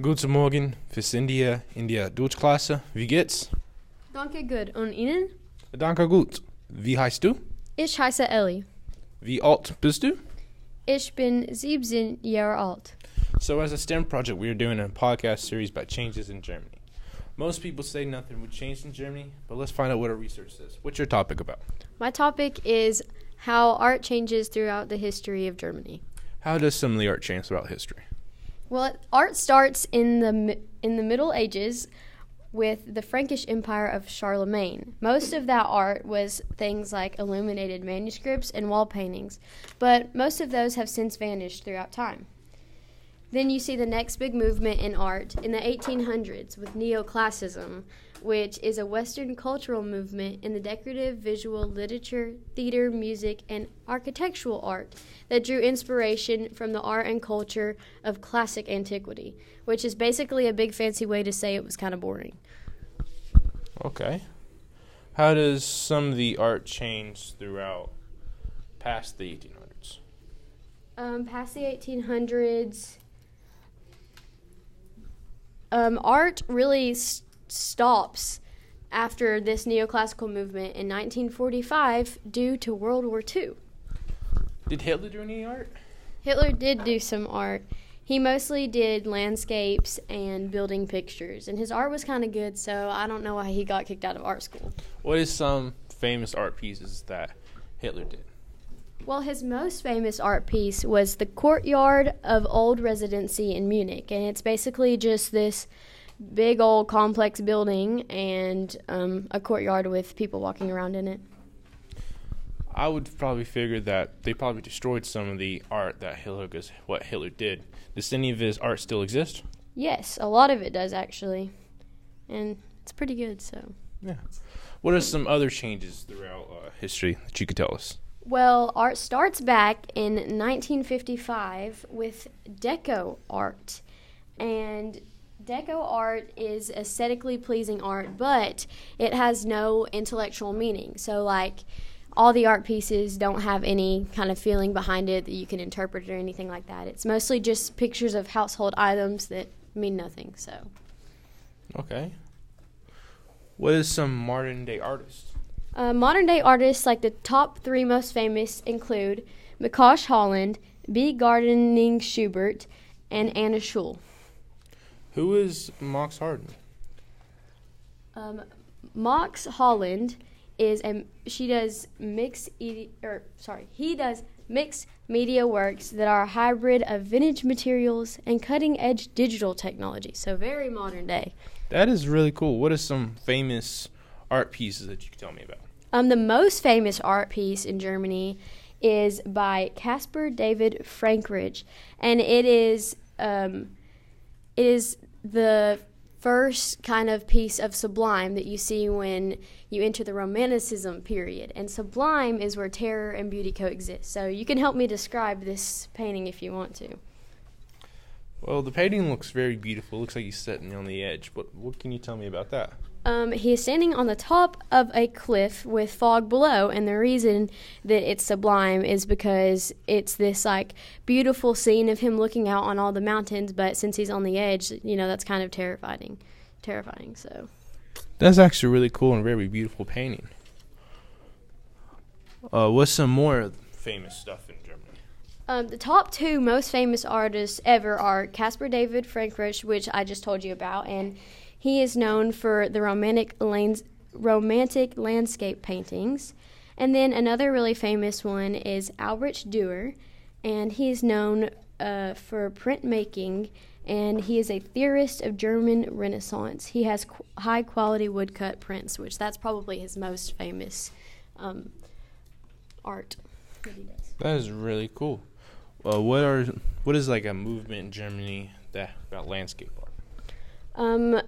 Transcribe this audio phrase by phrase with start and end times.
[0.00, 2.82] Guten Morgen, hier in der Deutschklasse.
[2.94, 3.50] Wie geht's?
[4.12, 4.76] Danke gut.
[4.76, 5.28] Und Ihnen?
[5.72, 6.40] Danke gut.
[6.68, 7.34] Wie heißt du?
[7.74, 8.64] Ich heiße Ellie.
[9.20, 10.16] Wie alt bist du?
[10.86, 12.96] Ich bin 17 Jahre alt.
[13.40, 16.78] So, as a STEM project, we are doing a podcast series about changes in Germany.
[17.36, 20.56] Most people say nothing would change in Germany, but let's find out what our research
[20.56, 20.78] says.
[20.82, 21.58] What's your topic about?
[21.98, 23.02] My topic is
[23.38, 26.02] how art changes throughout the history of Germany.
[26.40, 28.04] How does some of the art change throughout history?
[28.70, 31.88] Well, art starts in the in the Middle Ages
[32.52, 34.94] with the Frankish Empire of Charlemagne.
[35.00, 39.38] Most of that art was things like illuminated manuscripts and wall paintings,
[39.78, 42.26] but most of those have since vanished throughout time.
[43.30, 47.82] Then you see the next big movement in art in the 1800s with neoclassicism,
[48.22, 54.60] which is a Western cultural movement in the decorative visual literature, theater, music, and architectural
[54.62, 54.94] art
[55.28, 60.52] that drew inspiration from the art and culture of classic antiquity, which is basically a
[60.52, 62.38] big fancy way to say it was kind of boring.
[63.84, 64.22] Okay.
[65.12, 67.90] How does some of the art change throughout
[68.78, 69.98] past the 1800s?
[70.96, 72.98] Um, past the 1800s,
[75.72, 78.40] um, art really s- stops
[78.90, 83.52] after this neoclassical movement in 1945 due to World War II.
[84.68, 85.70] Did Hitler do any art?
[86.22, 87.64] Hitler did do some art.
[88.04, 92.88] He mostly did landscapes and building pictures, and his art was kind of good, so
[92.88, 94.72] I don't know why he got kicked out of art school.
[95.02, 97.32] What is some famous art pieces that
[97.78, 98.24] Hitler did?
[99.08, 104.22] Well, his most famous art piece was the courtyard of Old Residency in Munich, and
[104.22, 105.66] it's basically just this
[106.34, 111.20] big old complex building and um, a courtyard with people walking around in it.
[112.74, 116.70] I would probably figure that they probably destroyed some of the art that Hitler, because
[116.84, 117.64] what Hitler did.
[117.94, 119.42] Does any of his art still exist?
[119.74, 121.50] Yes, a lot of it does actually,
[122.28, 123.40] and it's pretty good.
[123.40, 124.16] So, Yeah.
[124.82, 127.96] What are some other changes throughout uh, history that you could tell us?
[128.28, 133.82] Well, art starts back in 1955 with Deco art,
[134.38, 135.00] and
[135.44, 138.66] Deco art is aesthetically pleasing art, but
[138.98, 140.94] it has no intellectual meaning.
[140.96, 141.60] So, like,
[142.16, 145.60] all the art pieces don't have any kind of feeling behind it that you can
[145.60, 146.86] interpret or anything like that.
[146.88, 150.34] It's mostly just pictures of household items that mean nothing.
[150.36, 150.52] So,
[151.76, 152.12] Okay.
[153.56, 155.32] What is some modern day artists?
[155.74, 159.24] Uh, modern day artists, like the top three most famous, include
[159.60, 160.58] Mikosh Holland,
[160.90, 161.12] B.
[161.12, 162.66] Gardening Schubert,
[163.10, 163.98] and Anna Schul.
[165.14, 166.48] Who is Mox Harden?
[168.14, 168.42] Um,
[168.94, 170.16] Mox Holland
[170.58, 176.22] is a she does mixed e- or sorry he does mixed media works that are
[176.22, 180.10] a hybrid of vintage materials and cutting edge digital technology.
[180.14, 181.34] So very modern day.
[181.68, 182.58] That is really cool.
[182.58, 183.88] What are some famous
[184.30, 185.58] art pieces that you could tell me about?
[185.92, 188.38] Um, the most famous art piece in Germany
[188.80, 191.64] is by Caspar David Frankrich,
[191.98, 193.70] and it is um,
[194.56, 195.80] it is the
[196.18, 199.36] first kind of piece of sublime that you see when
[199.70, 201.52] you enter the Romanticism period.
[201.54, 204.12] And sublime is where terror and beauty coexist.
[204.12, 206.96] So you can help me describe this painting if you want to.
[208.40, 210.00] Well, the painting looks very beautiful.
[210.00, 211.30] looks like he's sitting on the edge.
[211.34, 212.72] What what can you tell me about that?
[213.08, 216.98] Um, he is standing on the top of a cliff with fog below, and the
[216.98, 217.48] reason
[217.82, 220.74] that it's sublime is because it's this like
[221.06, 223.54] beautiful scene of him looking out on all the mountains.
[223.54, 226.18] But since he's on the edge, you know that's kind of terrifying,
[226.60, 227.16] terrifying.
[227.16, 227.48] So
[228.18, 230.28] That's actually really cool and very beautiful painting.
[232.52, 234.84] Uh, what's some more famous stuff in Germany?
[235.48, 240.22] um, the top two most famous artists ever are Caspar David Frankrich, which I just
[240.22, 241.16] told you about, and
[241.58, 243.82] he is known for the romantic lands,
[244.12, 246.34] romantic landscape paintings.
[246.76, 249.94] And then another really famous one is Albrecht Dürer,
[250.44, 253.50] and he is known uh, for printmaking,
[253.84, 256.66] and he is a theorist of German Renaissance.
[256.66, 260.92] He has qu- high quality woodcut prints, which that's probably his most famous
[261.36, 261.70] um,
[262.84, 263.16] art
[263.62, 264.18] that.
[264.18, 265.20] That is really cool.
[265.84, 266.44] Uh, what are
[266.84, 269.92] what is like a movement in Germany that about landscape art?
[270.74, 271.20] Um,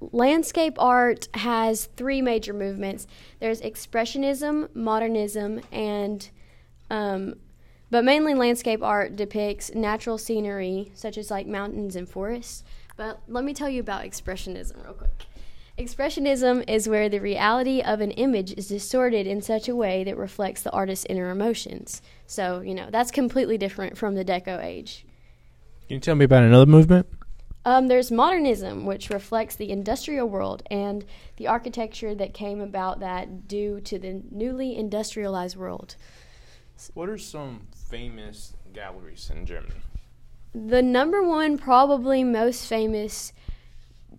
[0.00, 3.06] landscape art has three major movements.
[3.40, 6.28] There's expressionism, modernism, and
[6.90, 7.34] um,
[7.90, 12.64] but mainly landscape art depicts natural scenery such as like mountains and forests.
[12.96, 15.26] But let me tell you about expressionism real quick.
[15.78, 20.16] Expressionism is where the reality of an image is distorted in such a way that
[20.16, 22.02] reflects the artist's inner emotions.
[22.26, 25.06] So, you know, that's completely different from the Deco age.
[25.86, 27.06] Can you tell me about another movement?
[27.68, 31.04] Um, there's modernism, which reflects the industrial world and
[31.36, 35.96] the architecture that came about that due to the newly industrialized world.
[36.94, 39.82] What are some famous galleries in Germany?
[40.54, 43.34] The number one, probably most famous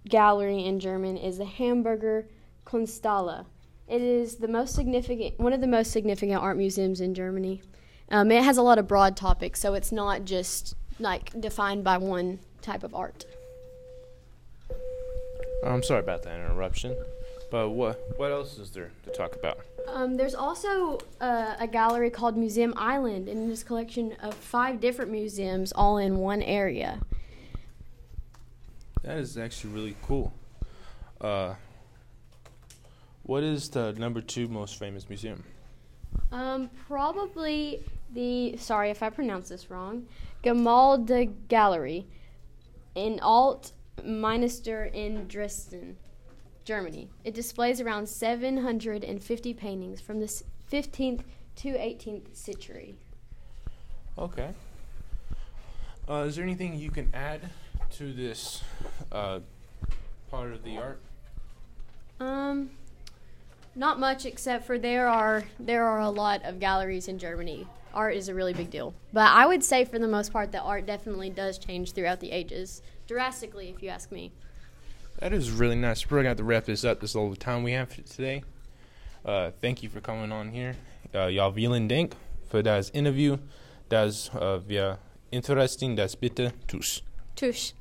[0.08, 2.28] gallery in German is the Hamburger
[2.68, 3.48] Kunsthalle.
[3.88, 7.64] It is the most significant, one of the most significant art museums in Germany.
[8.12, 11.98] Um, it has a lot of broad topics, so it's not just like defined by
[11.98, 13.26] one type of art.
[15.64, 16.96] I'm sorry about that interruption,
[17.52, 19.60] but what what else is there to talk about?
[19.88, 24.80] Um, there's also uh, a gallery called Museum Island, and it's a collection of five
[24.80, 27.00] different museums all in one area.
[29.04, 30.34] That is actually really cool.
[31.20, 31.56] Uh,
[33.24, 35.44] what is the number two most famous museum?
[36.32, 37.84] Um, probably
[38.14, 40.08] the sorry if I pronounce this wrong,
[40.44, 42.08] Gemäldegalerie Gallery
[42.96, 43.72] in Alt
[44.06, 45.98] Meister in Dresden,
[46.66, 47.10] Germany.
[47.24, 50.26] It displays around 750 paintings from the
[50.72, 51.22] 15th
[51.58, 52.96] to 18th century.
[54.18, 54.50] Okay.
[56.10, 57.42] Uh, is there anything you can add
[57.92, 58.64] to this
[59.12, 59.40] uh,
[60.30, 61.00] part of the art?
[62.20, 62.72] Um,
[63.76, 67.68] not much, except for there are there are a lot of galleries in Germany.
[67.94, 70.62] Art is a really big deal, but I would say for the most part that
[70.62, 74.32] art definitely does change throughout the ages, drastically, if you ask me.
[75.20, 76.10] That is really nice.
[76.10, 77.02] We're gonna have to wrap this up.
[77.02, 78.44] This is all the time we have today.
[79.26, 80.76] Uh, thank you for coming on here.
[81.14, 82.16] Uh, ja, vielen Dank
[82.50, 83.38] für das Interview.
[83.90, 85.00] Das uh, wir
[85.32, 87.02] interesting, das bitte tschüss.
[87.36, 87.74] Tschüss.